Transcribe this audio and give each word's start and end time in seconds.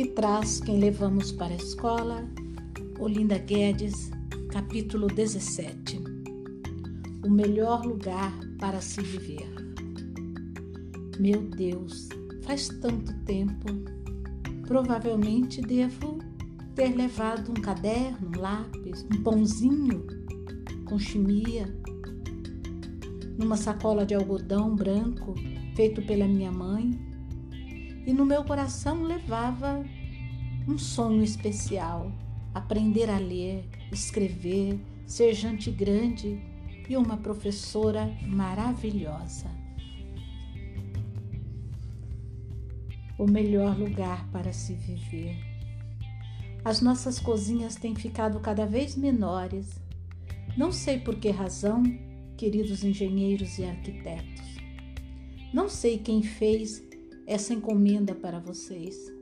que 0.00 0.06
traz 0.06 0.60
quem 0.60 0.78
levamos 0.78 1.30
para 1.30 1.52
a 1.52 1.56
escola, 1.58 2.26
Olinda 2.98 3.36
Guedes, 3.36 4.10
capítulo 4.50 5.08
17. 5.08 6.02
O 7.22 7.28
melhor 7.28 7.84
lugar 7.84 8.32
para 8.58 8.80
se 8.80 9.02
viver. 9.02 9.52
Meu 11.18 11.42
Deus, 11.42 12.08
faz 12.40 12.68
tanto 12.80 13.12
tempo. 13.26 13.66
Provavelmente 14.66 15.60
devo 15.60 16.20
ter 16.74 16.96
levado 16.96 17.50
um 17.50 17.60
caderno, 17.60 18.32
um 18.34 18.40
lápis, 18.40 19.04
um 19.14 19.22
pãozinho 19.22 20.06
com 20.86 20.98
chimia, 20.98 21.68
numa 23.38 23.58
sacola 23.58 24.06
de 24.06 24.14
algodão 24.14 24.74
branco 24.74 25.34
feito 25.76 26.00
pela 26.00 26.26
minha 26.26 26.50
mãe 26.50 26.98
e 28.06 28.12
no 28.12 28.24
meu 28.24 28.42
coração 28.42 29.02
levava 29.02 29.84
um 30.70 30.78
sonho 30.78 31.22
especial: 31.22 32.12
aprender 32.54 33.10
a 33.10 33.18
ler, 33.18 33.64
escrever, 33.90 34.78
ser 35.06 35.34
gente 35.34 35.70
grande 35.70 36.40
e 36.88 36.96
uma 36.96 37.16
professora 37.16 38.06
maravilhosa. 38.26 39.50
O 43.18 43.26
melhor 43.26 43.78
lugar 43.78 44.30
para 44.30 44.52
se 44.52 44.74
viver. 44.74 45.36
As 46.64 46.80
nossas 46.80 47.18
cozinhas 47.18 47.74
têm 47.76 47.94
ficado 47.94 48.40
cada 48.40 48.64
vez 48.64 48.96
menores. 48.96 49.80
Não 50.56 50.72
sei 50.72 50.98
por 50.98 51.16
que 51.16 51.30
razão, 51.30 51.82
queridos 52.36 52.82
engenheiros 52.82 53.58
e 53.58 53.64
arquitetos. 53.64 54.56
Não 55.52 55.68
sei 55.68 55.98
quem 55.98 56.22
fez 56.22 56.82
essa 57.26 57.52
encomenda 57.52 58.14
para 58.14 58.38
vocês. 58.38 59.19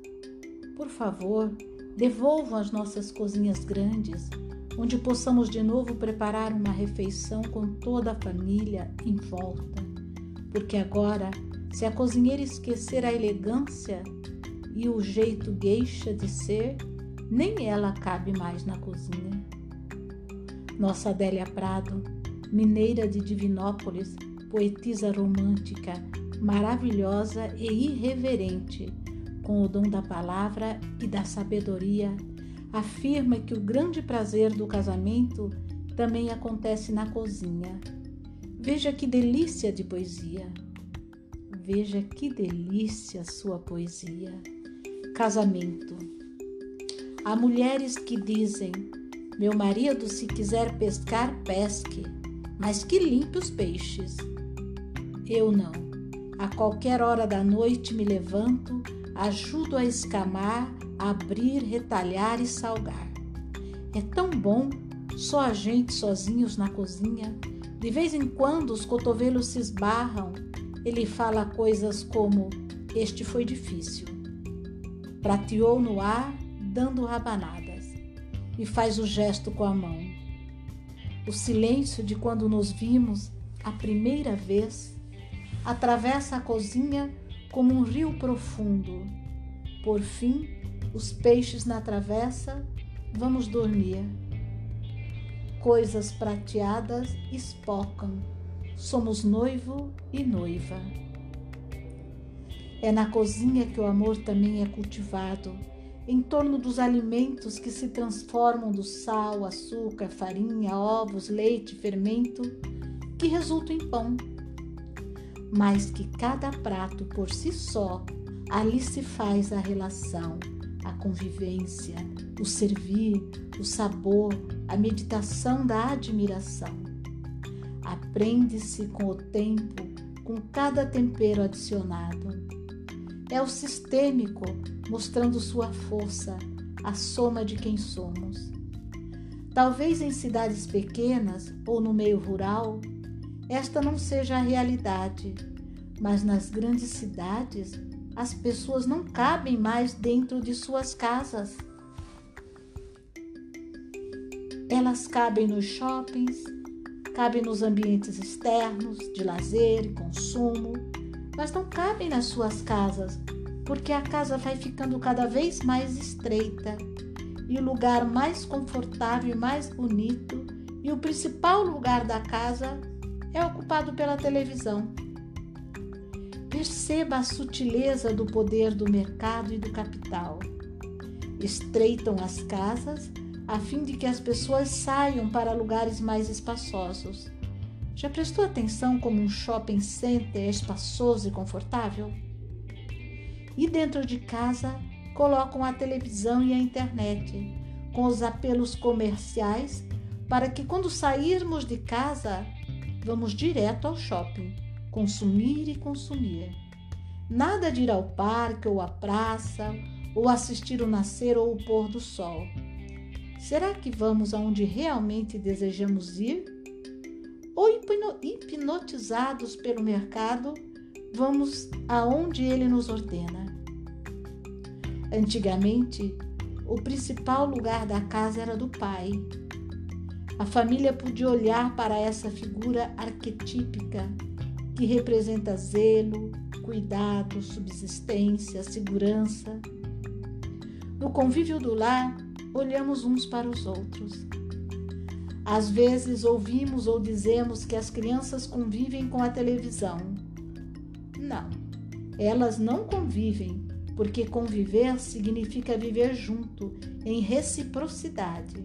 Por 0.78 0.88
favor, 0.88 1.50
devolvam 1.96 2.56
as 2.56 2.70
nossas 2.70 3.10
cozinhas 3.10 3.64
grandes, 3.64 4.30
onde 4.78 4.96
possamos 4.96 5.50
de 5.50 5.60
novo 5.60 5.96
preparar 5.96 6.52
uma 6.52 6.70
refeição 6.70 7.42
com 7.42 7.66
toda 7.66 8.12
a 8.12 8.20
família 8.22 8.88
em 9.04 9.16
volta. 9.16 9.82
Porque 10.52 10.76
agora, 10.76 11.32
se 11.72 11.84
a 11.84 11.90
cozinheira 11.90 12.42
esquecer 12.42 13.04
a 13.04 13.12
elegância 13.12 14.04
e 14.76 14.88
o 14.88 15.00
jeito 15.00 15.50
gueixa 15.50 16.14
de 16.14 16.28
ser, 16.28 16.76
nem 17.28 17.66
ela 17.66 17.90
cabe 17.90 18.32
mais 18.38 18.64
na 18.64 18.78
cozinha. 18.78 19.44
Nossa 20.78 21.10
Adélia 21.10 21.44
Prado, 21.44 22.04
mineira 22.52 23.08
de 23.08 23.18
Divinópolis, 23.18 24.14
poetisa 24.48 25.10
romântica, 25.10 25.94
maravilhosa 26.40 27.52
e 27.56 27.66
irreverente, 27.66 28.86
com 29.48 29.62
o 29.62 29.68
dom 29.68 29.84
da 29.84 30.02
palavra 30.02 30.78
e 31.02 31.06
da 31.06 31.24
sabedoria, 31.24 32.14
afirma 32.70 33.40
que 33.40 33.54
o 33.54 33.60
grande 33.60 34.02
prazer 34.02 34.52
do 34.52 34.66
casamento 34.66 35.48
também 35.96 36.28
acontece 36.28 36.92
na 36.92 37.10
cozinha. 37.10 37.80
Veja 38.60 38.92
que 38.92 39.06
delícia 39.06 39.72
de 39.72 39.82
poesia. 39.82 40.52
Veja 41.64 42.02
que 42.02 42.28
delícia 42.28 43.24
sua 43.24 43.58
poesia. 43.58 44.38
Casamento. 45.14 45.96
Há 47.24 47.34
mulheres 47.34 47.96
que 47.96 48.20
dizem: 48.20 48.70
Meu 49.38 49.56
marido, 49.56 50.12
se 50.12 50.26
quiser 50.26 50.76
pescar, 50.76 51.34
pesque, 51.44 52.02
mas 52.58 52.84
que 52.84 52.98
limpe 52.98 53.38
os 53.38 53.48
peixes. 53.48 54.18
Eu 55.26 55.50
não. 55.50 55.72
A 56.38 56.54
qualquer 56.54 57.00
hora 57.00 57.26
da 57.26 57.42
noite 57.42 57.94
me 57.94 58.04
levanto, 58.04 58.97
ajudo 59.18 59.76
a 59.76 59.84
escamar, 59.84 60.72
abrir, 60.96 61.64
retalhar 61.64 62.40
e 62.40 62.46
salgar. 62.46 63.08
É 63.92 64.00
tão 64.00 64.30
bom, 64.30 64.70
só 65.16 65.40
a 65.40 65.52
gente 65.52 65.92
sozinhos 65.92 66.56
na 66.56 66.68
cozinha. 66.68 67.36
De 67.80 67.90
vez 67.90 68.14
em 68.14 68.28
quando 68.28 68.70
os 68.70 68.84
cotovelos 68.84 69.48
se 69.48 69.58
esbarram. 69.58 70.32
Ele 70.84 71.04
fala 71.04 71.44
coisas 71.44 72.04
como: 72.04 72.48
Este 72.94 73.24
foi 73.24 73.44
difícil. 73.44 74.06
Prateou 75.20 75.80
no 75.80 76.00
ar, 76.00 76.32
dando 76.60 77.04
rabanadas, 77.04 77.86
e 78.56 78.64
faz 78.64 79.00
o 79.00 79.06
gesto 79.06 79.50
com 79.50 79.64
a 79.64 79.74
mão. 79.74 79.98
O 81.26 81.32
silêncio 81.32 82.04
de 82.04 82.14
quando 82.14 82.48
nos 82.48 82.70
vimos 82.70 83.32
a 83.64 83.72
primeira 83.72 84.36
vez 84.36 84.96
atravessa 85.64 86.36
a 86.36 86.40
cozinha 86.40 87.12
como 87.50 87.74
um 87.74 87.82
rio 87.82 88.14
profundo. 88.18 89.06
Por 89.82 90.00
fim, 90.00 90.48
os 90.92 91.12
peixes 91.12 91.64
na 91.64 91.80
travessa, 91.80 92.64
vamos 93.12 93.46
dormir. 93.46 94.04
Coisas 95.60 96.12
prateadas 96.12 97.08
espocam, 97.32 98.22
somos 98.76 99.24
noivo 99.24 99.92
e 100.12 100.22
noiva. 100.22 100.80
É 102.80 102.92
na 102.92 103.10
cozinha 103.10 103.66
que 103.66 103.80
o 103.80 103.86
amor 103.86 104.16
também 104.18 104.62
é 104.62 104.66
cultivado, 104.66 105.52
em 106.06 106.22
torno 106.22 106.58
dos 106.58 106.78
alimentos 106.78 107.58
que 107.58 107.70
se 107.70 107.88
transformam 107.88 108.70
do 108.70 108.84
sal, 108.84 109.44
açúcar, 109.44 110.08
farinha, 110.08 110.76
ovos, 110.76 111.28
leite, 111.28 111.74
fermento, 111.74 112.42
que 113.18 113.26
resultam 113.26 113.76
em 113.76 113.90
pão 113.90 114.16
mas 115.50 115.90
que 115.90 116.04
cada 116.04 116.50
prato 116.50 117.04
por 117.04 117.30
si 117.30 117.52
só, 117.52 118.04
ali 118.50 118.80
se 118.80 119.02
faz 119.02 119.52
a 119.52 119.60
relação, 119.60 120.38
a 120.84 120.92
convivência, 120.94 121.96
o 122.40 122.44
servir, 122.44 123.22
o 123.58 123.64
sabor, 123.64 124.32
a 124.66 124.76
meditação 124.76 125.66
da 125.66 125.92
admiração. 125.92 126.74
Aprende-se 127.82 128.86
com 128.86 129.06
o 129.06 129.14
tempo, 129.14 129.86
com 130.24 130.36
cada 130.52 130.84
tempero 130.84 131.42
adicionado. 131.42 132.28
É 133.30 133.40
o 133.40 133.46
sistêmico 133.46 134.44
mostrando 134.88 135.40
sua 135.40 135.72
força, 135.72 136.36
a 136.82 136.94
soma 136.94 137.44
de 137.44 137.56
quem 137.56 137.76
somos. 137.76 138.50
Talvez 139.52 140.00
em 140.00 140.10
cidades 140.10 140.66
pequenas 140.66 141.52
ou 141.66 141.80
no 141.80 141.92
meio 141.92 142.18
rural, 142.18 142.80
esta 143.48 143.80
não 143.80 143.96
seja 143.96 144.36
a 144.36 144.42
realidade, 144.42 145.34
mas 146.00 146.22
nas 146.22 146.50
grandes 146.50 146.90
cidades 146.90 147.80
as 148.14 148.34
pessoas 148.34 148.86
não 148.86 149.04
cabem 149.04 149.56
mais 149.56 149.94
dentro 149.94 150.40
de 150.40 150.54
suas 150.54 150.92
casas. 150.92 151.56
Elas 154.68 155.06
cabem 155.06 155.46
nos 155.46 155.64
shoppings, 155.64 156.44
cabem 157.14 157.42
nos 157.42 157.62
ambientes 157.62 158.18
externos 158.18 158.98
de 158.98 159.24
lazer 159.24 159.86
e 159.86 159.94
consumo, 159.94 160.74
mas 161.36 161.50
não 161.52 161.64
cabem 161.64 162.10
nas 162.10 162.26
suas 162.26 162.60
casas, 162.60 163.18
porque 163.64 163.92
a 163.92 164.02
casa 164.02 164.36
vai 164.36 164.56
ficando 164.56 164.98
cada 164.98 165.26
vez 165.26 165.60
mais 165.60 165.96
estreita 165.96 166.76
e 167.48 167.56
o 167.58 167.64
lugar 167.64 168.04
mais 168.04 168.44
confortável 168.44 169.34
e 169.34 169.38
mais 169.38 169.70
bonito 169.70 170.46
e 170.82 170.92
o 170.92 170.98
principal 170.98 171.62
lugar 171.62 172.04
da 172.04 172.20
casa 172.20 172.78
é 173.32 173.44
ocupado 173.44 173.92
pela 173.92 174.16
televisão. 174.16 174.88
Perceba 176.48 177.16
a 177.16 177.22
sutileza 177.22 178.12
do 178.12 178.26
poder 178.26 178.74
do 178.74 178.90
mercado 178.90 179.52
e 179.52 179.58
do 179.58 179.70
capital. 179.70 180.38
Estreitam 181.40 182.16
as 182.22 182.42
casas 182.42 183.10
a 183.48 183.58
fim 183.58 183.82
de 183.82 183.96
que 183.96 184.04
as 184.04 184.20
pessoas 184.20 184.68
saiam 184.68 185.30
para 185.30 185.54
lugares 185.54 186.00
mais 186.00 186.28
espaçosos. 186.28 187.30
Já 187.94 188.10
prestou 188.10 188.44
atenção 188.44 189.00
como 189.00 189.20
um 189.20 189.28
shopping 189.28 189.80
center 189.80 190.42
é 190.42 190.50
espaçoso 190.50 191.28
e 191.28 191.30
confortável? 191.30 192.12
E 193.56 193.66
dentro 193.68 194.04
de 194.04 194.18
casa 194.18 194.78
colocam 195.14 195.64
a 195.64 195.72
televisão 195.72 196.42
e 196.42 196.52
a 196.52 196.58
internet, 196.58 197.52
com 197.92 198.04
os 198.04 198.22
apelos 198.22 198.74
comerciais, 198.74 199.82
para 200.28 200.50
que 200.50 200.64
quando 200.64 200.90
sairmos 200.90 201.64
de 201.64 201.78
casa 201.78 202.46
vamos 203.08 203.32
direto 203.32 203.86
ao 203.86 203.96
shopping, 203.96 204.54
consumir 204.90 205.66
e 205.66 205.74
consumir. 205.74 206.54
Nada 207.30 207.72
de 207.72 207.84
ir 207.84 207.90
ao 207.90 208.02
parque 208.10 208.68
ou 208.68 208.82
à 208.82 208.86
praça, 208.86 209.74
ou 210.14 210.28
assistir 210.28 210.82
o 210.82 210.86
nascer 210.86 211.38
ou 211.38 211.54
o 211.54 211.64
pôr 211.64 211.88
do 211.88 211.98
sol. 211.98 212.46
Será 213.40 213.72
que 213.72 213.90
vamos 213.90 214.34
aonde 214.34 214.62
realmente 214.62 215.38
desejamos 215.38 216.20
ir? 216.20 216.44
Ou 217.56 217.80
hipnotizados 218.22 219.56
pelo 219.56 219.82
mercado, 219.82 220.52
vamos 221.14 221.70
aonde 221.88 222.44
ele 222.44 222.68
nos 222.68 222.90
ordena? 222.90 223.58
Antigamente, 225.10 226.14
o 226.66 226.74
principal 226.74 227.46
lugar 227.46 227.86
da 227.86 228.02
casa 228.02 228.42
era 228.42 228.54
do 228.54 228.68
pai, 228.68 229.12
a 230.38 230.46
família 230.46 230.92
podia 230.92 231.28
olhar 231.28 231.74
para 231.74 231.98
essa 231.98 232.30
figura 232.30 232.92
arquetípica 232.96 234.08
que 234.76 234.86
representa 234.86 235.56
zelo, 235.56 236.30
cuidado, 236.62 237.42
subsistência, 237.42 238.62
segurança. 238.62 239.60
No 241.00 241.10
convívio 241.10 241.58
do 241.58 241.74
lar, 241.74 242.16
olhamos 242.54 243.04
uns 243.04 243.26
para 243.26 243.48
os 243.48 243.66
outros. 243.66 244.26
Às 245.44 245.70
vezes 245.70 246.24
ouvimos 246.24 246.86
ou 246.86 247.00
dizemos 247.00 247.64
que 247.64 247.74
as 247.74 247.90
crianças 247.90 248.46
convivem 248.46 249.08
com 249.08 249.20
a 249.20 249.30
televisão. 249.30 249.98
Não, 251.18 251.50
elas 252.16 252.58
não 252.58 252.84
convivem, 252.84 253.66
porque 253.96 254.24
conviver 254.26 255.00
significa 255.00 255.76
viver 255.76 256.14
junto, 256.14 256.72
em 257.04 257.20
reciprocidade. 257.20 258.62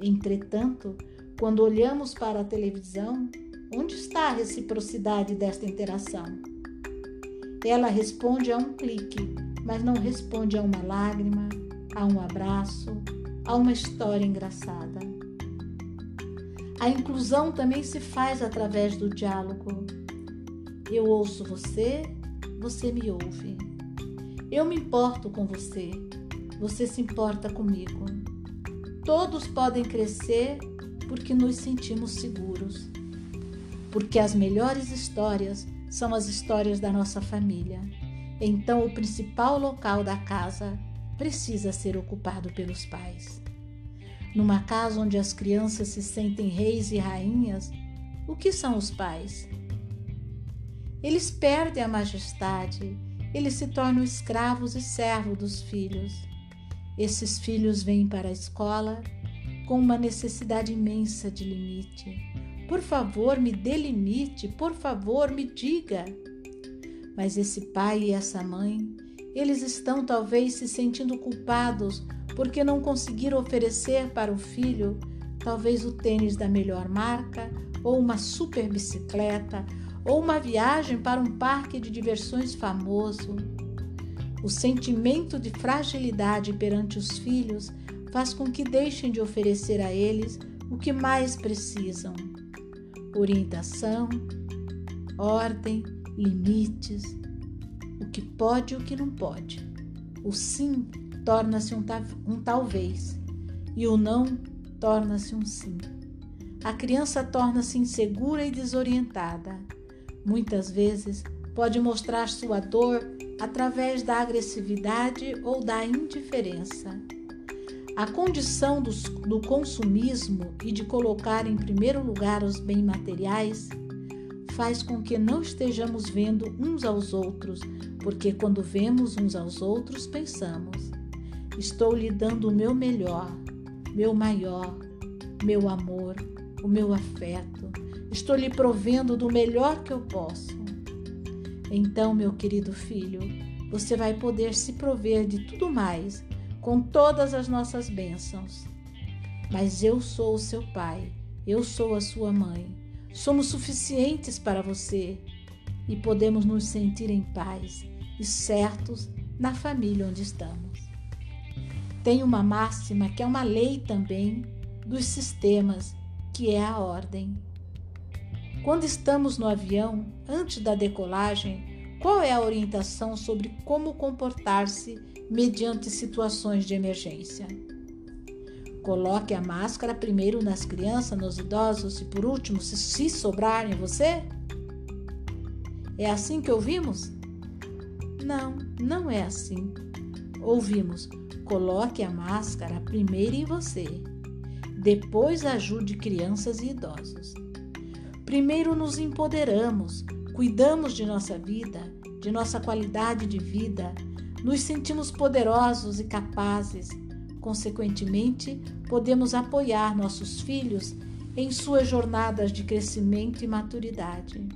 Entretanto, 0.00 0.96
quando 1.38 1.62
olhamos 1.62 2.14
para 2.14 2.40
a 2.40 2.44
televisão, 2.44 3.28
onde 3.74 3.94
está 3.94 4.28
a 4.28 4.32
reciprocidade 4.32 5.34
desta 5.34 5.66
interação? 5.66 6.24
Ela 7.64 7.88
responde 7.88 8.52
a 8.52 8.56
um 8.56 8.74
clique, 8.74 9.34
mas 9.64 9.82
não 9.82 9.94
responde 9.94 10.56
a 10.56 10.62
uma 10.62 10.82
lágrima, 10.82 11.48
a 11.94 12.06
um 12.06 12.20
abraço, 12.20 12.96
a 13.44 13.56
uma 13.56 13.72
história 13.72 14.24
engraçada. 14.24 15.00
A 16.80 16.88
inclusão 16.88 17.50
também 17.50 17.82
se 17.82 17.98
faz 17.98 18.40
através 18.40 18.96
do 18.96 19.08
diálogo. 19.08 19.84
Eu 20.90 21.06
ouço 21.06 21.44
você, 21.44 22.02
você 22.60 22.92
me 22.92 23.10
ouve. 23.10 23.58
Eu 24.50 24.64
me 24.64 24.76
importo 24.76 25.28
com 25.28 25.44
você, 25.44 25.90
você 26.60 26.86
se 26.86 27.00
importa 27.00 27.50
comigo. 27.50 28.17
Todos 29.08 29.46
podem 29.46 29.82
crescer 29.82 30.58
porque 31.08 31.32
nos 31.32 31.56
sentimos 31.56 32.10
seguros. 32.10 32.90
Porque 33.90 34.18
as 34.18 34.34
melhores 34.34 34.92
histórias 34.92 35.66
são 35.88 36.14
as 36.14 36.28
histórias 36.28 36.78
da 36.78 36.92
nossa 36.92 37.22
família. 37.22 37.80
Então, 38.38 38.84
o 38.84 38.92
principal 38.92 39.58
local 39.58 40.04
da 40.04 40.18
casa 40.18 40.78
precisa 41.16 41.72
ser 41.72 41.96
ocupado 41.96 42.52
pelos 42.52 42.84
pais. 42.84 43.40
Numa 44.36 44.64
casa 44.64 45.00
onde 45.00 45.16
as 45.16 45.32
crianças 45.32 45.88
se 45.88 46.02
sentem 46.02 46.48
reis 46.48 46.92
e 46.92 46.98
rainhas, 46.98 47.70
o 48.28 48.36
que 48.36 48.52
são 48.52 48.76
os 48.76 48.90
pais? 48.90 49.48
Eles 51.02 51.30
perdem 51.30 51.82
a 51.82 51.88
majestade, 51.88 52.94
eles 53.32 53.54
se 53.54 53.68
tornam 53.68 54.04
escravos 54.04 54.76
e 54.76 54.82
servos 54.82 55.38
dos 55.38 55.62
filhos. 55.62 56.27
Esses 56.98 57.38
filhos 57.38 57.82
vêm 57.82 58.06
para 58.08 58.28
a 58.28 58.32
escola 58.32 59.02
com 59.66 59.78
uma 59.78 59.96
necessidade 59.96 60.72
imensa 60.72 61.30
de 61.30 61.44
limite. 61.44 62.16
Por 62.68 62.80
favor, 62.80 63.38
me 63.38 63.52
dê 63.52 63.76
limite, 63.76 64.48
por 64.48 64.74
favor, 64.74 65.30
me 65.30 65.44
diga. 65.44 66.04
Mas 67.16 67.36
esse 67.36 67.66
pai 67.72 68.04
e 68.04 68.10
essa 68.10 68.42
mãe, 68.42 68.78
eles 69.34 69.62
estão 69.62 70.04
talvez 70.04 70.54
se 70.54 70.66
sentindo 70.66 71.16
culpados 71.18 72.04
porque 72.34 72.62
não 72.62 72.80
conseguiram 72.80 73.38
oferecer 73.38 74.10
para 74.10 74.32
o 74.32 74.38
filho 74.38 74.98
talvez 75.38 75.84
o 75.84 75.92
tênis 75.92 76.36
da 76.36 76.48
melhor 76.48 76.88
marca, 76.88 77.50
ou 77.82 77.98
uma 77.98 78.18
super 78.18 78.68
bicicleta, 78.68 79.64
ou 80.04 80.20
uma 80.20 80.38
viagem 80.38 80.98
para 80.98 81.20
um 81.20 81.38
parque 81.38 81.80
de 81.80 81.90
diversões 81.90 82.54
famoso. 82.54 83.36
O 84.42 84.48
sentimento 84.48 85.38
de 85.38 85.50
fragilidade 85.50 86.52
perante 86.52 86.98
os 86.98 87.18
filhos 87.18 87.72
faz 88.12 88.32
com 88.32 88.50
que 88.50 88.62
deixem 88.62 89.10
de 89.10 89.20
oferecer 89.20 89.80
a 89.80 89.92
eles 89.92 90.38
o 90.70 90.78
que 90.78 90.92
mais 90.92 91.34
precisam: 91.34 92.14
orientação, 93.16 94.08
ordem, 95.18 95.82
limites, 96.16 97.02
o 98.00 98.06
que 98.06 98.22
pode 98.22 98.74
e 98.74 98.76
o 98.76 98.80
que 98.80 98.96
não 98.96 99.10
pode. 99.10 99.66
O 100.24 100.32
sim 100.32 100.86
torna-se 101.24 101.74
um, 101.74 101.84
um 102.26 102.40
talvez 102.40 103.18
e 103.76 103.86
o 103.86 103.96
não 103.96 104.24
torna-se 104.80 105.34
um 105.34 105.44
sim. 105.44 105.76
A 106.62 106.72
criança 106.72 107.22
torna-se 107.22 107.78
insegura 107.78 108.44
e 108.44 108.50
desorientada. 108.50 109.58
Muitas 110.24 110.70
vezes 110.70 111.22
pode 111.54 111.80
mostrar 111.80 112.28
sua 112.28 112.60
dor 112.60 113.17
através 113.40 114.02
da 114.02 114.16
agressividade 114.16 115.34
ou 115.44 115.62
da 115.62 115.84
indiferença. 115.84 116.98
A 117.96 118.06
condição 118.06 118.80
do, 118.80 118.92
do 119.26 119.40
consumismo 119.40 120.54
e 120.64 120.70
de 120.70 120.84
colocar 120.84 121.46
em 121.46 121.56
primeiro 121.56 122.02
lugar 122.04 122.44
os 122.44 122.60
bens 122.60 122.82
materiais 122.82 123.68
faz 124.52 124.82
com 124.82 125.02
que 125.02 125.16
não 125.16 125.42
estejamos 125.42 126.08
vendo 126.08 126.54
uns 126.58 126.84
aos 126.84 127.12
outros, 127.12 127.60
porque 128.02 128.32
quando 128.32 128.62
vemos 128.62 129.16
uns 129.16 129.34
aos 129.36 129.62
outros, 129.62 130.06
pensamos: 130.06 130.90
estou 131.56 131.92
lhe 131.92 132.10
dando 132.10 132.48
o 132.48 132.54
meu 132.54 132.74
melhor, 132.74 133.30
meu 133.92 134.14
maior, 134.14 134.76
meu 135.44 135.68
amor, 135.68 136.16
o 136.62 136.68
meu 136.68 136.92
afeto, 136.92 137.70
estou 138.10 138.36
lhe 138.36 138.50
provendo 138.50 139.16
do 139.16 139.28
melhor 139.28 139.82
que 139.82 139.92
eu 139.92 140.00
posso. 140.00 140.67
Então, 141.70 142.14
meu 142.14 142.32
querido 142.32 142.72
filho, 142.72 143.20
você 143.70 143.96
vai 143.96 144.14
poder 144.14 144.54
se 144.54 144.74
prover 144.74 145.26
de 145.26 145.44
tudo 145.44 145.70
mais 145.70 146.24
com 146.60 146.80
todas 146.80 147.34
as 147.34 147.48
nossas 147.48 147.88
bênçãos. 147.88 148.66
Mas 149.50 149.82
eu 149.82 150.00
sou 150.00 150.34
o 150.34 150.38
seu 150.38 150.62
pai, 150.72 151.12
eu 151.46 151.62
sou 151.62 151.94
a 151.94 152.00
sua 152.00 152.32
mãe. 152.32 152.66
Somos 153.12 153.46
suficientes 153.46 154.38
para 154.38 154.62
você 154.62 155.18
e 155.88 155.96
podemos 155.96 156.44
nos 156.44 156.64
sentir 156.64 157.10
em 157.10 157.22
paz 157.22 157.84
e 158.20 158.24
certos 158.24 159.08
na 159.38 159.54
família 159.54 160.06
onde 160.06 160.22
estamos. 160.22 160.88
Tem 162.02 162.22
uma 162.22 162.42
máxima 162.42 163.08
que 163.08 163.22
é 163.22 163.26
uma 163.26 163.42
lei 163.42 163.80
também 163.80 164.44
dos 164.86 165.04
sistemas, 165.04 165.94
que 166.32 166.50
é 166.50 166.64
a 166.64 166.78
ordem. 166.78 167.36
Quando 168.68 168.84
estamos 168.84 169.38
no 169.38 169.48
avião, 169.48 170.04
antes 170.28 170.62
da 170.62 170.74
decolagem, 170.74 171.96
qual 172.02 172.20
é 172.20 172.32
a 172.32 172.42
orientação 172.42 173.16
sobre 173.16 173.56
como 173.64 173.94
comportar-se 173.94 174.94
mediante 175.30 175.88
situações 175.88 176.66
de 176.66 176.74
emergência. 176.74 177.46
Coloque 178.82 179.32
a 179.32 179.40
máscara 179.40 179.94
primeiro 179.94 180.44
nas 180.44 180.66
crianças, 180.66 181.16
nos 181.16 181.38
idosos 181.38 182.02
e 182.02 182.04
por 182.04 182.26
último, 182.26 182.60
se, 182.60 182.76
se 182.76 183.08
sobrar 183.08 183.64
em 183.64 183.74
você? 183.74 184.22
É 185.96 186.10
assim 186.10 186.42
que 186.42 186.52
ouvimos? 186.52 187.10
Não, 188.22 188.54
não 188.78 189.10
é 189.10 189.22
assim. 189.22 189.72
Ouvimos: 190.42 191.08
coloque 191.46 192.02
a 192.02 192.10
máscara 192.10 192.82
primeiro 192.82 193.34
em 193.34 193.46
você, 193.46 193.86
depois 194.82 195.46
ajude 195.46 195.96
crianças 195.96 196.60
e 196.60 196.68
idosos. 196.68 197.47
Primeiro 198.28 198.76
nos 198.76 198.98
empoderamos, 198.98 200.04
cuidamos 200.34 200.92
de 200.92 201.06
nossa 201.06 201.38
vida, 201.38 201.80
de 202.20 202.30
nossa 202.30 202.60
qualidade 202.60 203.26
de 203.26 203.38
vida, 203.38 203.94
nos 204.44 204.60
sentimos 204.60 205.10
poderosos 205.10 205.98
e 205.98 206.04
capazes. 206.04 206.90
Consequentemente, 207.40 208.60
podemos 208.86 209.32
apoiar 209.32 209.96
nossos 209.96 210.42
filhos 210.42 210.94
em 211.38 211.50
suas 211.50 211.88
jornadas 211.88 212.52
de 212.52 212.64
crescimento 212.64 213.42
e 213.42 213.46
maturidade. 213.46 214.46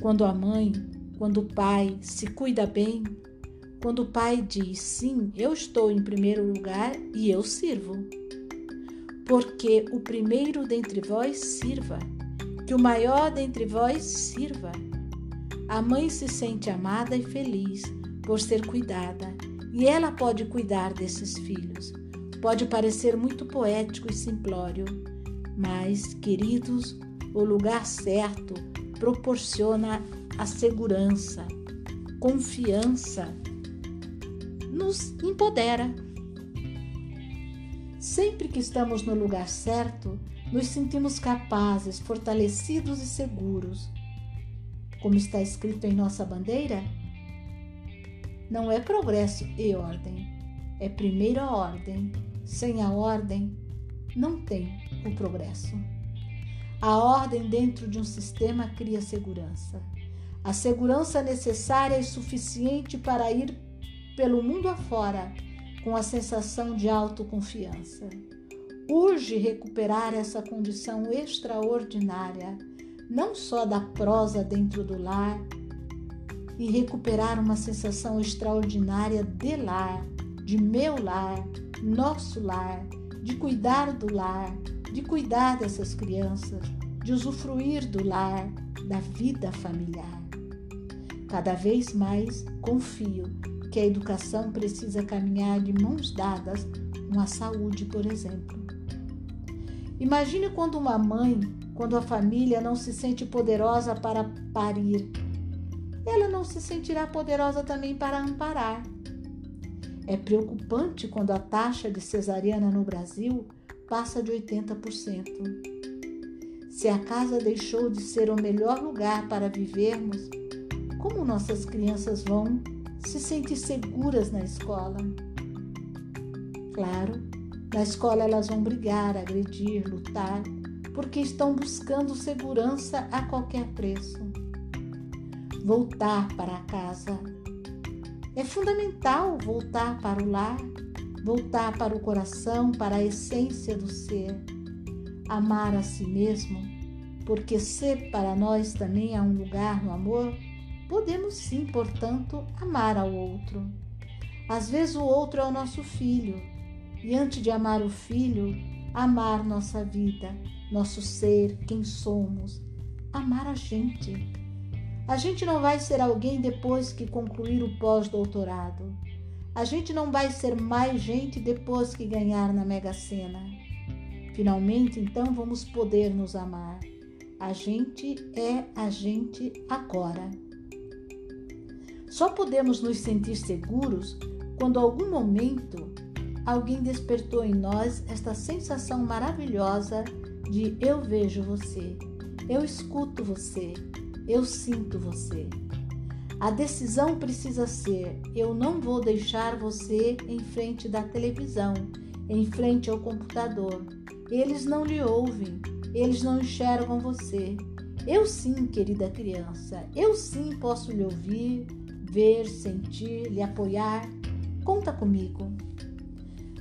Quando 0.00 0.24
a 0.24 0.32
mãe, 0.32 0.70
quando 1.18 1.38
o 1.38 1.52
pai 1.54 1.98
se 2.02 2.28
cuida 2.28 2.68
bem, 2.68 3.02
quando 3.82 4.02
o 4.02 4.06
pai 4.06 4.40
diz 4.40 4.78
sim, 4.78 5.32
eu 5.34 5.52
estou 5.52 5.90
em 5.90 6.04
primeiro 6.04 6.46
lugar 6.46 6.92
e 7.16 7.32
eu 7.32 7.42
sirvo. 7.42 7.94
Porque 9.26 9.86
o 9.90 9.98
primeiro 9.98 10.64
dentre 10.68 11.00
vós 11.00 11.38
sirva, 11.38 11.98
que 12.66 12.74
o 12.74 12.78
maior 12.78 13.30
dentre 13.30 13.66
vós 13.66 14.02
sirva. 14.02 14.72
A 15.68 15.82
mãe 15.82 16.08
se 16.08 16.28
sente 16.28 16.70
amada 16.70 17.16
e 17.16 17.22
feliz 17.22 17.82
por 18.22 18.40
ser 18.40 18.66
cuidada, 18.66 19.34
e 19.72 19.86
ela 19.86 20.12
pode 20.12 20.44
cuidar 20.46 20.92
desses 20.92 21.36
filhos. 21.38 21.92
Pode 22.40 22.66
parecer 22.66 23.16
muito 23.16 23.46
poético 23.46 24.10
e 24.10 24.14
simplório, 24.14 24.84
mas, 25.56 26.14
queridos, 26.14 26.98
o 27.32 27.42
lugar 27.42 27.86
certo 27.86 28.54
proporciona 28.98 30.02
a 30.38 30.46
segurança, 30.46 31.46
confiança, 32.20 33.34
nos 34.70 35.14
empodera. 35.22 35.94
Sempre 37.98 38.48
que 38.48 38.58
estamos 38.58 39.02
no 39.02 39.14
lugar 39.14 39.48
certo, 39.48 40.18
nos 40.52 40.66
sentimos 40.66 41.18
capazes, 41.18 41.98
fortalecidos 42.00 43.02
e 43.02 43.06
seguros. 43.06 43.88
Como 45.02 45.14
está 45.14 45.40
escrito 45.40 45.84
em 45.86 45.92
nossa 45.92 46.24
bandeira, 46.24 46.82
não 48.50 48.70
é 48.70 48.80
progresso 48.80 49.44
e 49.58 49.74
ordem, 49.74 50.26
é 50.80 50.88
primeiro 50.88 51.40
a 51.40 51.50
ordem. 51.54 52.12
Sem 52.44 52.82
a 52.82 52.90
ordem, 52.90 53.56
não 54.14 54.42
tem 54.42 54.70
o 55.04 55.14
progresso. 55.14 55.74
A 56.80 56.98
ordem 56.98 57.48
dentro 57.48 57.88
de 57.88 57.98
um 57.98 58.04
sistema 58.04 58.68
cria 58.68 59.00
segurança. 59.00 59.82
A 60.42 60.52
segurança 60.52 61.22
necessária 61.22 61.98
e 61.98 62.04
suficiente 62.04 62.98
para 62.98 63.32
ir 63.32 63.58
pelo 64.14 64.42
mundo 64.42 64.68
afora, 64.68 65.32
com 65.82 65.96
a 65.96 66.02
sensação 66.02 66.76
de 66.76 66.88
autoconfiança. 66.88 68.08
Urge 68.88 69.36
recuperar 69.36 70.12
essa 70.12 70.42
condição 70.42 71.10
extraordinária, 71.10 72.58
não 73.08 73.34
só 73.34 73.64
da 73.64 73.80
prosa 73.80 74.44
dentro 74.44 74.84
do 74.84 75.00
lar, 75.00 75.40
e 76.58 76.70
recuperar 76.70 77.40
uma 77.40 77.56
sensação 77.56 78.20
extraordinária 78.20 79.24
de 79.24 79.56
lar, 79.56 80.04
de 80.44 80.60
meu 80.60 81.02
lar, 81.02 81.42
nosso 81.82 82.40
lar, 82.40 82.86
de 83.22 83.36
cuidar 83.36 83.92
do 83.92 84.14
lar, 84.14 84.54
de 84.92 85.02
cuidar 85.02 85.58
dessas 85.58 85.94
crianças, 85.94 86.60
de 87.02 87.12
usufruir 87.12 87.88
do 87.88 88.06
lar, 88.06 88.46
da 88.86 89.00
vida 89.00 89.50
familiar. 89.50 90.22
Cada 91.28 91.54
vez 91.54 91.92
mais 91.92 92.44
confio 92.60 93.24
que 93.72 93.80
a 93.80 93.86
educação 93.86 94.52
precisa 94.52 95.02
caminhar 95.02 95.58
de 95.60 95.72
mãos 95.72 96.12
dadas 96.12 96.66
com 97.10 97.18
a 97.18 97.26
saúde, 97.26 97.86
por 97.86 98.06
exemplo. 98.06 98.63
Imagine 99.98 100.50
quando 100.50 100.76
uma 100.76 100.98
mãe, 100.98 101.40
quando 101.74 101.96
a 101.96 102.02
família 102.02 102.60
não 102.60 102.74
se 102.74 102.92
sente 102.92 103.24
poderosa 103.24 103.94
para 103.94 104.24
parir, 104.52 105.10
ela 106.06 106.28
não 106.28 106.44
se 106.44 106.60
sentirá 106.60 107.06
poderosa 107.06 107.62
também 107.62 107.94
para 107.94 108.20
amparar. 108.20 108.82
É 110.06 110.16
preocupante 110.16 111.08
quando 111.08 111.30
a 111.30 111.38
taxa 111.38 111.90
de 111.90 112.00
cesariana 112.00 112.70
no 112.70 112.84
Brasil 112.84 113.46
passa 113.88 114.22
de 114.22 114.32
80%. 114.32 115.84
Se 116.70 116.88
a 116.88 116.98
casa 116.98 117.38
deixou 117.38 117.88
de 117.88 118.02
ser 118.02 118.28
o 118.28 118.36
melhor 118.36 118.82
lugar 118.82 119.28
para 119.28 119.48
vivermos, 119.48 120.28
como 120.98 121.24
nossas 121.24 121.64
crianças 121.64 122.22
vão 122.22 122.60
se 123.06 123.20
sentir 123.20 123.56
seguras 123.56 124.30
na 124.30 124.40
escola? 124.40 124.96
Claro, 126.74 127.22
na 127.74 127.82
escola 127.82 128.22
elas 128.22 128.46
vão 128.46 128.62
brigar, 128.62 129.16
agredir, 129.16 129.84
lutar, 129.88 130.44
porque 130.94 131.18
estão 131.18 131.56
buscando 131.56 132.14
segurança 132.14 133.08
a 133.10 133.22
qualquer 133.22 133.66
preço. 133.74 134.20
Voltar 135.64 136.28
para 136.36 136.60
casa 136.68 137.18
é 138.36 138.44
fundamental 138.44 139.36
voltar 139.44 140.00
para 140.00 140.22
o 140.22 140.30
lar, 140.30 140.56
voltar 141.24 141.76
para 141.76 141.96
o 141.96 141.98
coração, 141.98 142.70
para 142.70 142.96
a 142.96 143.02
essência 143.02 143.76
do 143.76 143.90
ser. 143.90 144.36
Amar 145.28 145.74
a 145.74 145.82
si 145.82 146.06
mesmo, 146.06 146.62
porque 147.26 147.58
ser 147.58 148.08
para 148.12 148.36
nós 148.36 148.72
também 148.72 149.16
há 149.16 149.22
um 149.22 149.32
lugar 149.32 149.82
no 149.82 149.90
amor, 149.90 150.32
podemos 150.88 151.34
sim, 151.34 151.66
portanto, 151.66 152.46
amar 152.60 152.96
ao 152.96 153.12
outro. 153.12 153.68
Às 154.48 154.70
vezes 154.70 154.94
o 154.94 155.02
outro 155.02 155.40
é 155.40 155.44
o 155.44 155.50
nosso 155.50 155.82
filho, 155.82 156.53
e 157.04 157.14
antes 157.14 157.42
de 157.42 157.50
amar 157.50 157.82
o 157.82 157.90
filho, 157.90 158.56
amar 158.92 159.44
nossa 159.44 159.84
vida, 159.84 160.34
nosso 160.72 161.02
ser, 161.02 161.58
quem 161.66 161.84
somos, 161.84 162.62
amar 163.12 163.46
a 163.46 163.54
gente 163.54 164.44
a 165.06 165.18
gente 165.18 165.44
não 165.44 165.60
vai 165.60 165.78
ser 165.78 166.00
alguém 166.00 166.40
depois 166.40 166.90
que 166.90 167.06
concluir 167.06 167.62
o 167.62 167.78
pós-doutorado. 167.78 168.96
A 169.54 169.62
gente 169.62 169.92
não 169.92 170.10
vai 170.10 170.30
ser 170.30 170.58
mais 170.58 171.00
gente 171.00 171.38
depois 171.38 171.94
que 171.94 172.06
ganhar 172.06 172.54
na 172.54 172.64
Mega 172.64 172.94
Sena. 172.94 173.38
Finalmente, 174.34 174.98
então, 174.98 175.26
vamos 175.34 175.62
poder 175.62 176.12
nos 176.12 176.34
amar. 176.34 176.80
A 177.38 177.52
gente 177.52 178.16
é 178.34 178.64
a 178.74 178.88
gente 178.88 179.52
agora. 179.68 180.30
Só 182.08 182.30
podemos 182.30 182.80
nos 182.80 182.96
sentir 182.98 183.36
seguros 183.36 184.16
quando, 184.58 184.80
algum 184.80 185.10
momento, 185.10 185.93
alguém 186.46 186.82
despertou 186.82 187.44
em 187.44 187.54
nós 187.54 188.02
esta 188.06 188.34
sensação 188.34 189.04
maravilhosa 189.04 190.04
de 190.50 190.76
eu 190.80 191.00
vejo 191.00 191.42
você, 191.42 191.96
eu 192.48 192.64
escuto 192.64 193.24
você, 193.24 193.72
eu 194.28 194.44
sinto 194.44 194.98
você. 194.98 195.48
A 196.40 196.50
decisão 196.50 197.18
precisa 197.18 197.66
ser: 197.66 198.20
eu 198.34 198.54
não 198.54 198.80
vou 198.80 199.00
deixar 199.00 199.56
você 199.56 200.16
em 200.28 200.38
frente 200.40 200.88
da 200.88 201.02
televisão, 201.02 201.74
em 202.28 202.44
frente 202.46 202.90
ao 202.90 202.98
computador. 202.98 203.84
Eles 204.30 204.64
não 204.64 204.84
lhe 204.84 205.02
ouvem, 205.02 205.60
eles 205.94 206.22
não 206.22 206.40
enxergam 206.40 206.98
você. 206.98 207.56
Eu 208.06 208.26
sim, 208.26 208.66
querida 208.66 209.10
criança, 209.10 209.88
eu 209.96 210.14
sim 210.14 210.56
posso 210.58 210.92
lhe 210.92 211.02
ouvir, 211.02 211.66
ver, 212.02 212.46
sentir, 212.46 213.30
lhe 213.30 213.40
apoiar. 213.40 214.06
Conta 214.62 214.92
comigo. 214.92 215.50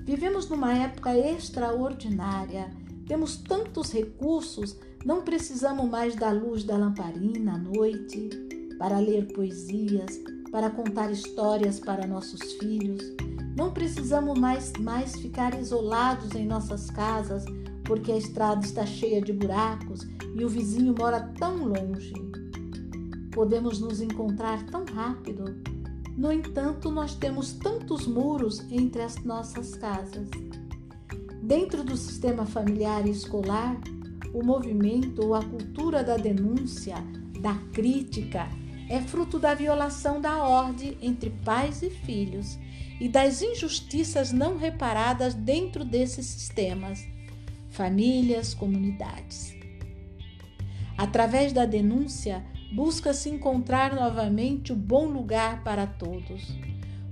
Vivemos 0.04 0.50
numa 0.50 0.74
época 0.74 1.18
extraordinária, 1.18 2.70
temos 3.08 3.38
tantos 3.38 3.92
recursos 3.92 4.78
não 5.06 5.22
precisamos 5.22 5.90
mais 5.90 6.16
da 6.16 6.32
luz 6.32 6.64
da 6.64 6.78
lamparina 6.78 7.56
à 7.56 7.58
noite 7.58 8.30
para 8.80 9.00
ler 9.00 9.28
poesias, 9.34 10.18
para 10.50 10.70
contar 10.70 11.12
histórias 11.12 11.78
para 11.78 12.08
nossos 12.08 12.54
filhos. 12.54 13.02
Não 13.54 13.72
precisamos 13.72 14.40
mais, 14.40 14.72
mais 14.80 15.18
ficar 15.18 15.60
isolados 15.60 16.34
em 16.36 16.48
nossas 16.48 16.90
casas 16.90 17.44
porque 17.84 18.14
a 18.14 18.18
estrada 18.18 18.66
está 18.66 18.86
cheia 18.86 19.22
de 19.22 19.34
buracos 19.34 20.08
e 20.34 20.46
o 20.46 20.48
vizinho 20.48 20.96
mora 20.98 21.20
tão 21.38 21.66
longe. 21.66 22.14
Podemos 23.34 23.82
nos 23.82 24.00
encontrar 24.00 24.66
tão 24.68 24.86
rápido. 24.86 25.54
No 26.15 26.32
entanto, 26.32 26.91
nós 26.91 27.15
temos 27.15 27.53
tantos 27.53 28.05
muros 28.05 28.60
entre 28.72 29.01
as 29.01 29.24
nossas 29.24 29.74
casas. 29.75 30.29
Dentro 31.41 31.84
do 31.84 31.98
sistema 31.98 32.46
familiar 32.46 33.08
e 33.08 33.12
escolar, 33.12 33.75
o 34.34 34.43
movimento 34.43 35.25
ou 35.25 35.34
a 35.34 35.43
cultura 35.43 36.03
da 36.03 36.15
denúncia, 36.15 36.96
da 37.41 37.55
crítica, 37.74 38.48
é 38.89 39.01
fruto 39.01 39.39
da 39.39 39.55
violação 39.55 40.22
da 40.22 40.43
ordem 40.43 40.98
entre 41.01 41.32
pais 41.43 41.82
e 41.82 41.89
filhos 41.89 42.60
e 43.00 43.10
das 43.10 43.41
injustiças 43.41 44.32
não 44.32 44.58
reparadas 44.58 45.34
dentro 45.34 45.84
desses 45.84 46.27
sistemas, 46.27 47.03
famílias, 47.70 48.53
comunidades. 48.53 49.55
Através 50.96 51.51
da 51.51 51.65
denúncia, 51.65 52.46
busca-se 52.74 53.30
encontrar 53.30 53.94
novamente 53.94 54.74
o 54.74 54.75
bom 54.75 55.06
lugar 55.06 55.63
para 55.63 55.86
todos. 55.86 56.51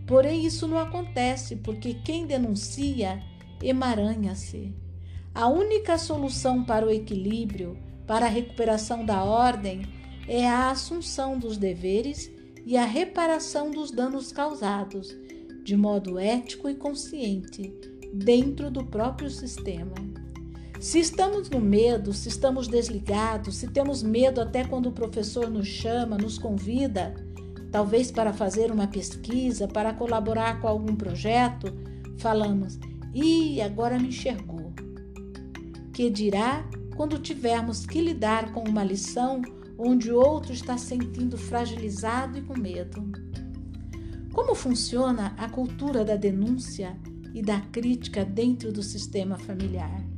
Porém, 0.08 0.46
isso 0.46 0.68
não 0.68 0.80
acontece 0.80 1.56
porque 1.58 1.94
quem 1.94 2.26
denuncia 2.26 3.22
emaranha-se. 3.62 4.74
A 5.34 5.48
única 5.48 5.98
solução 5.98 6.64
para 6.64 6.86
o 6.86 6.90
equilíbrio, 6.90 7.78
para 8.08 8.26
a 8.26 8.30
recuperação 8.30 9.06
da 9.06 9.24
ordem, 9.24 9.84
é 10.28 10.48
a 10.48 10.72
assunção 10.72 11.38
dos 11.38 11.58
deveres 11.58 12.32
e 12.66 12.76
a 12.76 12.86
reparação 12.86 13.72
dos 13.72 13.92
danos 13.92 14.32
causados, 14.32 15.16
de 15.64 15.78
modo 15.78 16.20
ético 16.20 16.70
e 16.70 16.76
consciente, 16.76 17.74
dentro 18.14 18.70
do 18.70 18.84
próprio 18.84 19.30
sistema. 19.30 19.96
Se 20.82 20.98
estamos 20.98 21.48
no 21.48 21.62
medo, 21.62 22.12
se 22.12 22.28
estamos 22.28 22.68
desligados, 22.68 23.58
se 23.58 23.68
temos 23.68 24.02
medo 24.02 24.42
até 24.42 24.66
quando 24.66 24.88
o 24.88 24.92
professor 24.92 25.48
nos 25.48 25.68
chama, 25.68 26.18
nos 26.18 26.40
convida, 26.40 27.14
talvez 27.72 28.12
para 28.12 28.34
fazer 28.34 28.72
uma 28.72 28.88
pesquisa, 28.88 29.68
para 29.68 29.94
colaborar 29.94 30.60
com 30.60 30.68
algum 30.68 30.96
projeto, 30.96 31.72
falamos: 32.18 32.80
"E 33.14 33.62
agora 33.62 34.00
me 34.00 34.08
enxergou 34.08 34.74
que 35.94 36.10
dirá 36.10 36.68
quando 36.96 37.20
tivermos 37.20 37.86
que 37.86 38.02
lidar 38.02 38.52
com 38.52 38.64
uma 38.68 38.84
lição 38.84 39.44
onde 39.78 40.12
outro 40.12 40.52
está 40.52 40.80
sentindo 40.80 41.38
fragilizado 41.38 42.40
e 42.40 42.42
com 42.42 42.58
medo? 42.58 43.04
Como 44.34 44.56
funciona 44.56 45.36
a 45.38 45.48
cultura 45.48 46.04
da 46.04 46.16
denúncia 46.16 46.98
e 47.36 47.42
da 47.44 47.62
crítica 47.72 48.26
dentro 48.26 48.74
do 48.74 48.82
sistema 48.82 49.38
familiar? 49.38 50.11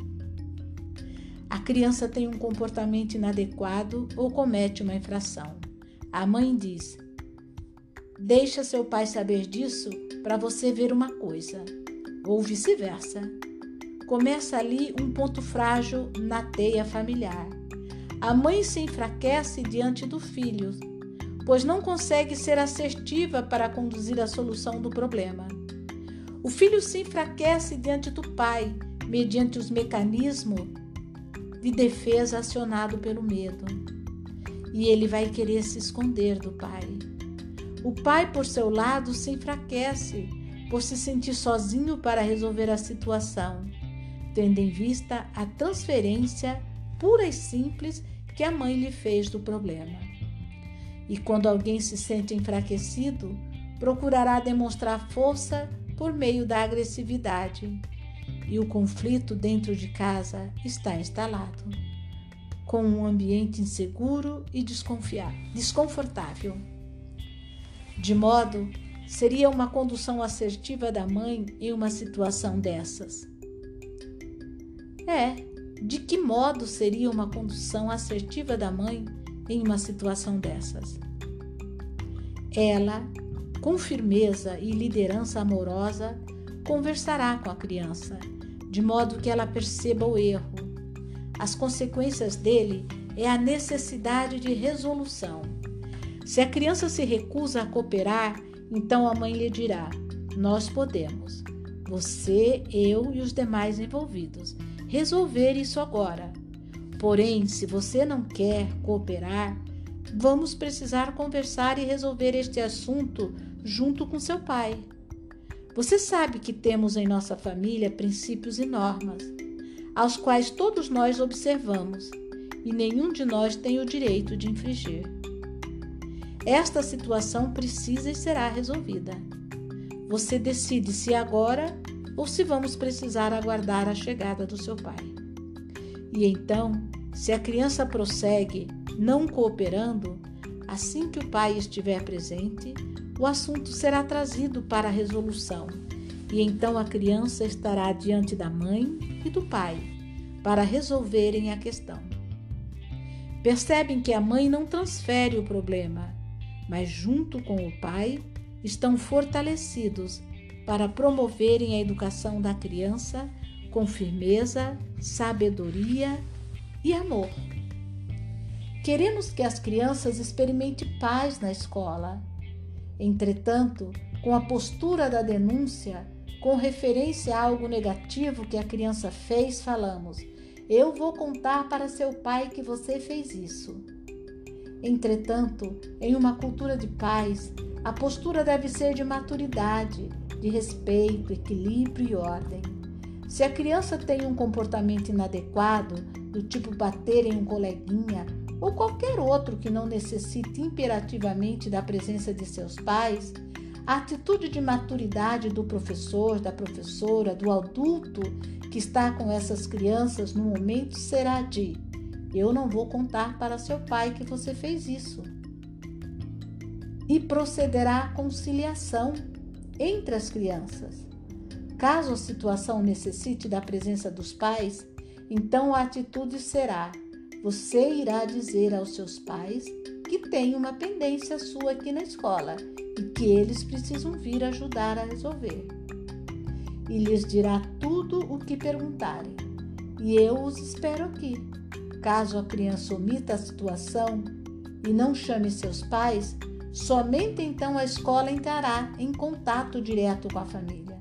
Criança 1.64 2.10
tem 2.10 2.28
um 2.28 2.38
comportamento 2.38 3.14
inadequado 3.14 4.10
ou 4.18 4.30
comete 4.30 4.84
uma 4.84 4.96
infração. 4.96 5.56
A 6.12 6.28
mãe 6.28 6.58
diz: 6.58 6.98
Deixa 8.20 8.66
seu 8.66 8.84
pai 8.84 9.08
saber 9.08 9.48
disso 9.48 9.90
para 10.22 10.36
você 10.36 10.74
ver 10.74 10.92
uma 10.92 11.14
coisa, 11.14 11.64
ou 12.28 12.42
vice-versa. 12.42 13.22
Começa 14.08 14.58
ali 14.58 14.94
um 15.02 15.14
ponto 15.14 15.42
frágil 15.42 16.12
na 16.20 16.44
teia 16.44 16.84
familiar. 16.84 17.48
A 18.20 18.34
mãe 18.34 18.62
se 18.62 18.82
enfraquece 18.82 19.64
diante 19.64 20.06
do 20.06 20.20
filho, 20.20 20.72
pois 21.46 21.64
não 21.64 21.82
consegue 21.82 22.36
ser 22.36 22.60
assertiva 22.60 23.42
para 23.42 23.70
conduzir 23.70 24.20
a 24.20 24.28
solução 24.28 24.82
do 24.82 24.90
problema. 24.90 25.48
O 26.44 26.50
filho 26.50 26.82
se 26.82 27.00
enfraquece 27.00 27.78
diante 27.78 28.12
do 28.12 28.22
pai, 28.32 28.76
mediante 29.08 29.58
os 29.58 29.70
mecanismos 29.70 30.83
de 31.64 31.72
defesa 31.72 32.40
acionado 32.40 32.98
pelo 32.98 33.24
medo. 33.24 33.64
E 34.74 34.88
ele 34.90 35.08
vai 35.08 35.30
querer 35.30 35.64
se 35.64 35.80
esconder 35.80 36.38
do 36.38 36.52
pai. 36.52 37.00
O 37.86 37.94
pai, 37.94 38.30
por 38.34 38.46
seu 38.46 38.70
lado, 38.70 39.14
se 39.14 39.32
enfraquece 39.32 40.28
por 40.70 40.82
se 40.82 40.98
sentir 40.98 41.34
sozinho 41.34 41.98
para 41.98 42.22
resolver 42.22 42.70
a 42.70 42.76
situação, 42.76 43.66
tendo 44.36 44.60
em 44.60 44.70
vista 44.70 45.26
a 45.34 45.46
transferência 45.46 46.62
pura 47.00 47.26
e 47.26 47.32
simples 47.32 48.04
que 48.36 48.44
a 48.44 48.52
mãe 48.52 48.76
lhe 48.76 48.92
fez 48.92 49.30
do 49.30 49.40
problema. 49.40 49.98
E 51.08 51.18
quando 51.18 51.48
alguém 51.48 51.80
se 51.80 51.96
sente 51.96 52.34
enfraquecido, 52.34 53.38
procurará 53.80 54.42
demonstrar 54.42 55.10
força 55.12 55.70
por 55.96 56.12
meio 56.12 56.46
da 56.46 56.62
agressividade. 56.62 57.80
E 58.48 58.60
o 58.60 58.68
conflito 58.68 59.36
dentro 59.36 59.76
de 59.76 59.88
casa 59.90 60.52
está 60.66 60.96
instalado, 60.96 61.64
com 62.66 62.84
um 62.84 63.06
ambiente 63.06 63.62
inseguro 63.62 64.46
e 64.54 64.64
desconfortável. 64.64 66.58
De 67.98 68.14
modo, 68.14 68.70
seria 69.08 69.50
uma 69.50 69.68
condução 69.68 70.22
assertiva 70.22 70.92
da 70.92 71.08
mãe 71.08 71.46
em 71.60 71.72
uma 71.72 71.90
situação 71.90 72.60
dessas. 72.60 73.28
É, 75.08 75.36
de 75.82 76.00
que 76.00 76.18
modo 76.18 76.66
seria 76.66 77.10
uma 77.10 77.30
condução 77.30 77.92
assertiva 77.92 78.58
da 78.58 78.72
mãe 78.72 79.06
em 79.50 79.62
uma 79.62 79.78
situação 79.78 80.40
dessas? 80.40 81.00
Ela, 82.56 83.06
com 83.62 83.78
firmeza 83.78 84.58
e 84.60 84.72
liderança 84.72 85.42
amorosa, 85.42 86.18
conversará 86.64 87.38
com 87.38 87.50
a 87.50 87.56
criança, 87.56 88.20
de 88.70 88.82
modo 88.82 89.20
que 89.20 89.30
ela 89.30 89.46
perceba 89.46 90.06
o 90.06 90.18
erro. 90.18 90.54
As 91.38 91.56
consequências 91.56 92.36
dele 92.36 92.86
é 93.16 93.30
a 93.30 93.38
necessidade 93.38 94.40
de 94.40 94.54
resolução. 94.54 95.42
Se 96.26 96.42
a 96.42 96.48
criança 96.48 96.90
se 96.90 97.04
recusa 97.04 97.62
a 97.62 97.66
cooperar, 97.66 98.42
então 98.72 99.08
a 99.08 99.14
mãe 99.14 99.34
lhe 99.34 99.50
dirá: 99.50 99.90
Nós 100.38 100.70
podemos, 100.70 101.44
você, 101.88 102.64
eu 102.72 103.14
e 103.14 103.20
os 103.20 103.34
demais 103.34 103.80
envolvidos 103.80 104.56
resolver 104.88 105.54
isso 105.54 105.80
agora. 105.80 106.32
Porém, 107.00 107.48
se 107.48 107.66
você 107.66 108.06
não 108.06 108.22
quer 108.22 108.72
cooperar, 108.84 109.60
vamos 110.16 110.54
precisar 110.54 111.16
conversar 111.16 111.78
e 111.80 111.84
resolver 111.84 112.36
este 112.36 112.60
assunto 112.60 113.34
junto 113.64 114.06
com 114.06 114.20
seu 114.20 114.40
pai. 114.40 114.78
Você 115.76 115.98
sabe 115.98 116.38
que 116.38 116.54
temos 116.54 116.96
em 116.96 117.08
nossa 117.08 117.36
família 117.36 117.90
princípios 117.90 118.60
e 118.60 118.66
normas, 118.66 119.24
aos 119.96 120.16
quais 120.16 120.52
todos 120.52 120.88
nós 120.88 121.20
observamos, 121.20 122.12
e 122.64 122.72
nenhum 122.72 123.12
de 123.12 123.26
nós 123.26 123.56
tem 123.56 123.80
o 123.80 123.86
direito 123.86 124.38
de 124.38 124.50
infringir. 124.50 125.04
Esta 126.46 126.84
situação 126.84 127.52
precisa 127.52 128.12
e 128.12 128.16
será 128.16 128.50
resolvida. 128.50 129.14
Você 130.10 130.38
decide 130.38 130.94
se 130.94 131.16
agora 131.16 131.76
ou 132.16 132.28
se 132.28 132.44
vamos 132.44 132.76
precisar 132.76 133.34
aguardar 133.34 133.88
a 133.90 133.96
chegada 133.96 134.46
do 134.46 134.62
seu 134.62 134.76
pai. 134.76 135.04
E 136.16 136.26
então, 136.26 136.74
se 137.14 137.32
a 137.32 137.40
criança 137.40 137.86
prossegue 137.86 138.68
não 139.00 139.28
cooperando, 139.28 140.20
assim 140.68 141.10
que 141.10 141.20
o 141.20 141.28
pai 141.30 141.58
estiver 141.58 142.04
presente, 142.04 142.74
o 143.20 143.26
assunto 143.26 143.70
será 143.70 144.04
trazido 144.04 144.62
para 144.62 144.88
a 144.88 144.92
resolução, 144.92 145.68
e 146.32 146.42
então 146.42 146.78
a 146.78 146.84
criança 146.84 147.46
estará 147.46 147.92
diante 147.94 148.36
da 148.36 148.50
mãe 148.50 148.98
e 149.24 149.30
do 149.30 149.44
pai 149.44 149.78
para 150.44 150.64
resolverem 150.64 151.52
a 151.52 151.58
questão. 151.58 152.00
Percebem 153.44 154.02
que 154.02 154.14
a 154.14 154.22
mãe 154.22 154.50
não 154.50 154.66
transfere 154.66 155.38
o 155.38 155.44
problema, 155.44 156.14
mas 156.68 156.90
junto 156.90 157.42
com 157.44 157.56
o 157.56 157.72
pai 157.80 158.24
estão 158.64 158.98
fortalecidos 158.98 160.22
para 160.66 160.88
promoverem 160.88 161.76
a 161.76 161.82
educação 161.82 162.42
da 162.42 162.54
criança 162.54 163.30
com 163.70 163.86
firmeza, 163.86 164.78
sabedoria 165.02 166.20
e 166.84 166.94
amor. 166.94 167.30
Queremos 168.84 169.32
que 169.32 169.42
as 169.42 169.60
crianças 169.60 170.20
experimentem 170.20 170.88
paz 171.00 171.40
na 171.40 171.52
escola. 171.52 172.22
Entretanto, 173.00 173.92
com 174.24 174.34
a 174.34 174.42
postura 174.42 175.10
da 175.10 175.22
denúncia, 175.22 176.08
com 176.42 176.56
referência 176.56 177.36
a 177.36 177.42
algo 177.42 177.68
negativo 177.68 178.46
que 178.46 178.58
a 178.58 178.64
criança 178.64 179.10
fez, 179.12 179.62
falamos: 179.62 180.18
Eu 180.70 180.94
vou 180.94 181.14
contar 181.14 181.68
para 181.70 181.90
seu 181.90 182.14
pai 182.14 182.50
que 182.50 182.62
você 182.62 183.00
fez 183.00 183.34
isso. 183.34 183.84
Entretanto, 184.82 185.80
em 186.02 186.16
uma 186.16 186.36
cultura 186.36 186.76
de 186.76 186.88
paz, 186.88 187.54
a 187.84 187.94
postura 187.94 188.44
deve 188.44 188.68
ser 188.68 188.94
de 188.94 189.04
maturidade, 189.04 190.10
de 190.40 190.50
respeito, 190.50 191.32
equilíbrio 191.32 192.10
e 192.10 192.16
ordem. 192.16 192.62
Se 193.30 193.44
a 193.44 193.50
criança 193.50 193.98
tem 193.98 194.26
um 194.26 194.36
comportamento 194.36 195.10
inadequado, 195.10 195.96
do 196.34 196.44
tipo 196.44 196.76
bater 196.76 197.26
em 197.26 197.34
um 197.34 197.46
coleguinha 197.46 198.26
ou 198.64 198.72
qualquer 198.72 199.20
outro 199.20 199.58
que 199.58 199.70
não 199.70 199.86
necessite 199.86 200.62
imperativamente 200.62 201.70
da 201.70 201.82
presença 201.82 202.34
de 202.34 202.46
seus 202.46 202.78
pais, 202.78 203.34
a 203.86 203.98
atitude 203.98 204.48
de 204.48 204.62
maturidade 204.62 205.50
do 205.50 205.66
professor, 205.66 206.40
da 206.40 206.50
professora, 206.50 207.36
do 207.36 207.52
adulto 207.52 208.22
que 208.72 208.80
está 208.80 209.12
com 209.12 209.30
essas 209.30 209.68
crianças 209.68 210.34
no 210.34 210.46
momento 210.46 210.98
será 210.98 211.42
de: 211.42 211.76
eu 212.34 212.54
não 212.54 212.70
vou 212.70 212.88
contar 212.88 213.38
para 213.38 213.58
seu 213.58 213.80
pai 213.82 214.14
que 214.14 214.24
você 214.24 214.56
fez 214.56 214.88
isso. 214.88 215.22
E 217.10 217.20
procederá 217.20 217.98
à 217.98 218.14
conciliação 218.14 219.12
entre 219.78 220.16
as 220.16 220.30
crianças. 220.30 221.06
Caso 221.78 222.14
a 222.14 222.18
situação 222.18 222.82
necessite 222.82 223.50
da 223.50 223.60
presença 223.60 224.10
dos 224.10 224.32
pais, 224.32 224.88
então 225.30 225.76
a 225.76 225.82
atitude 225.82 226.40
será: 226.40 226.94
você 227.44 227.94
irá 227.94 228.26
dizer 228.26 228.74
aos 228.74 228.96
seus 228.96 229.20
pais 229.20 229.66
que 230.10 230.18
tem 230.30 230.56
uma 230.56 230.74
pendência 230.74 231.38
sua 231.38 231.72
aqui 231.72 231.92
na 231.92 232.02
escola 232.02 232.56
e 232.98 233.04
que 233.10 233.26
eles 233.26 233.64
precisam 233.64 234.14
vir 234.14 234.44
ajudar 234.44 234.98
a 234.98 235.04
resolver. 235.04 235.68
E 236.90 236.98
lhes 236.98 237.26
dirá 237.26 237.62
tudo 237.80 238.20
o 238.20 238.40
que 238.40 238.58
perguntarem, 238.58 239.36
e 240.02 240.16
eu 240.16 240.42
os 240.42 240.58
espero 240.58 241.06
aqui. 241.06 241.36
Caso 242.02 242.38
a 242.38 242.44
criança 242.44 242.96
omita 242.96 243.34
a 243.34 243.38
situação 243.38 244.24
e 244.88 244.92
não 244.92 245.14
chame 245.14 245.52
seus 245.52 245.82
pais, 245.82 246.36
Somente 246.74 247.40
então 247.44 247.78
a 247.78 247.84
escola 247.84 248.32
entrará 248.32 248.92
em 248.98 249.12
contato 249.12 249.80
direto 249.80 250.28
com 250.34 250.40
a 250.40 250.46
família. 250.46 250.98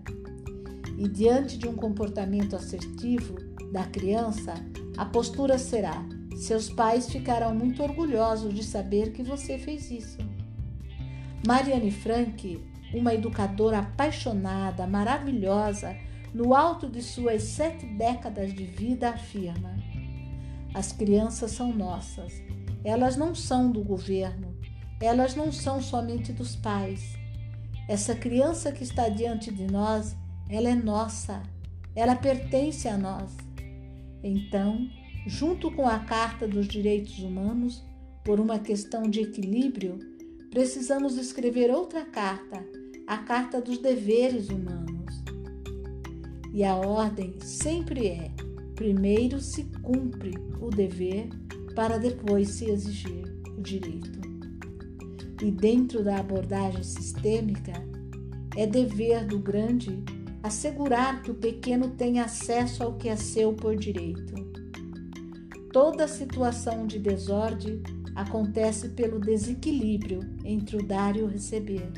E 0.99 1.09
diante 1.09 1.57
de 1.57 1.67
um 1.67 1.75
comportamento 1.75 2.55
assertivo 2.55 3.37
da 3.73 3.85
criança, 3.85 4.53
a 4.99 5.07
postura 5.07 5.57
será: 5.57 6.07
seus 6.37 6.69
pais 6.69 7.11
ficarão 7.11 7.55
muito 7.55 7.83
orgulhosos 7.83 8.55
de 8.55 8.65
saber 8.65 9.13
que 9.13 9.23
você 9.23 9.59
fez 9.59 9.91
isso. 9.91 10.19
Mariane 11.47 11.91
Frank, 11.91 12.63
uma 12.95 13.15
educadora 13.15 13.81
apaixonada, 13.81 14.87
maravilhosa, 14.87 15.97
no 16.33 16.55
alto 16.55 16.89
de 16.89 17.03
suas 17.03 17.43
sete 17.43 17.85
décadas 17.87 18.55
de 18.55 18.65
vida, 18.65 19.11
afirma: 19.11 19.77
As 20.73 20.93
crianças 20.93 21.51
são 21.51 21.73
nossas, 21.73 22.43
elas 22.85 23.17
não 23.17 23.35
são 23.35 23.71
do 23.71 23.83
governo, 23.83 24.57
elas 25.01 25.35
não 25.35 25.51
são 25.51 25.81
somente 25.83 26.33
dos 26.33 26.57
pais. 26.57 27.17
Essa 27.89 28.15
criança 28.15 28.71
que 28.71 28.85
está 28.85 29.09
diante 29.09 29.53
de 29.53 29.67
nós, 29.67 30.17
ela 30.49 30.69
é 30.69 30.75
nossa, 30.75 31.43
ela 31.95 32.15
pertence 32.15 32.89
a 32.89 32.97
nós. 32.97 33.37
Então, 34.23 34.89
junto 35.27 35.71
com 35.71 35.87
a 35.87 35.99
Carta 35.99 36.47
dos 36.47 36.67
Direitos 36.67 37.19
Humanos, 37.19 37.85
por 38.25 38.39
uma 38.39 38.59
questão 38.59 39.03
de 39.03 39.21
equilíbrio, 39.21 39.99
precisamos 40.51 41.17
escrever 41.17 41.71
outra 41.71 42.05
carta, 42.05 42.65
a 43.07 43.19
Carta 43.19 43.61
dos 43.61 43.79
Deveres 43.79 44.49
Humanos. 44.49 45.23
E 46.53 46.63
a 46.65 46.77
ordem 46.77 47.35
sempre 47.41 48.09
é: 48.09 48.31
primeiro 48.75 49.41
se 49.41 49.65
cumpre 49.83 50.35
o 50.61 50.71
dever 50.71 51.29
para 51.75 51.99
depois 51.99 52.51
se 52.51 52.71
exigir 52.71 53.25
o 53.57 53.61
direito 53.61 54.23
e 55.43 55.51
dentro 55.51 56.05
da 56.05 56.19
abordagem 56.19 56.85
sistêmica, 56.85 57.73
é 58.57 58.65
dever 58.65 59.27
do 59.27 59.39
grande 59.39 60.03
assegurar 60.43 61.23
que 61.23 61.31
o 61.31 61.35
pequeno 61.35 61.91
tenha 61.91 62.25
acesso 62.25 62.83
ao 62.83 62.95
que 62.95 63.09
é 63.09 63.17
seu 63.17 63.53
por 63.53 63.77
direito. 63.77 64.52
Toda 65.73 66.07
situação 66.07 66.87
de 66.87 66.99
desordem 66.99 67.83
acontece 68.15 68.91
pelo 68.91 69.19
desequilíbrio 69.19 70.21
entre 70.45 70.77
o 70.77 70.87
dar 70.87 71.17
e 71.17 71.23
o 71.23 71.27
receber. 71.27 71.91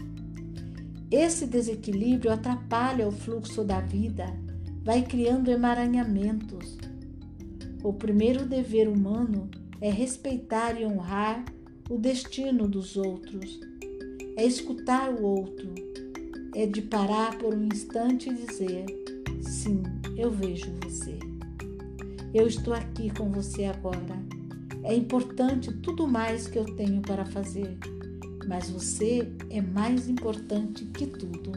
Esse 1.11 1.45
desequilíbrio 1.45 2.33
atrapalha 2.33 3.09
o 3.09 3.11
fluxo 3.11 3.65
da 3.65 3.81
vida, 3.81 4.27
vai 4.85 5.03
criando 5.03 5.51
emaranhamentos. 5.51 6.79
O 7.83 7.93
primeiro 7.93 8.47
dever 8.47 8.89
humano 8.89 9.51
é 9.81 9.91
respeitar 9.91 10.81
e 10.81 10.87
honrar 10.87 11.45
o 11.91 11.99
destino 11.99 12.69
dos 12.69 12.97
outros, 12.97 13.59
é 14.37 14.47
escutar 14.47 15.13
o 15.13 15.23
outro, 15.25 15.75
é 16.55 16.65
de 16.65 16.81
parar 16.81 17.37
por 17.39 17.53
um 17.53 17.67
instante 17.67 18.31
e 18.31 18.35
dizer: 18.35 18.87
Sim, 19.43 19.83
eu 20.17 20.31
vejo 20.31 20.73
você. 20.83 21.24
Eu 22.35 22.49
estou 22.49 22.75
aqui 22.75 23.11
com 23.11 23.31
você 23.31 23.67
agora. 23.67 24.21
É 24.83 24.93
importante 24.93 25.73
tudo 25.75 26.05
mais 26.09 26.49
que 26.49 26.59
eu 26.59 26.65
tenho 26.65 27.01
para 27.01 27.25
fazer, 27.25 27.79
mas 28.49 28.69
você 28.69 29.33
é 29.51 29.63
mais 29.63 30.09
importante 30.09 30.85
que 30.87 31.07
tudo. 31.07 31.53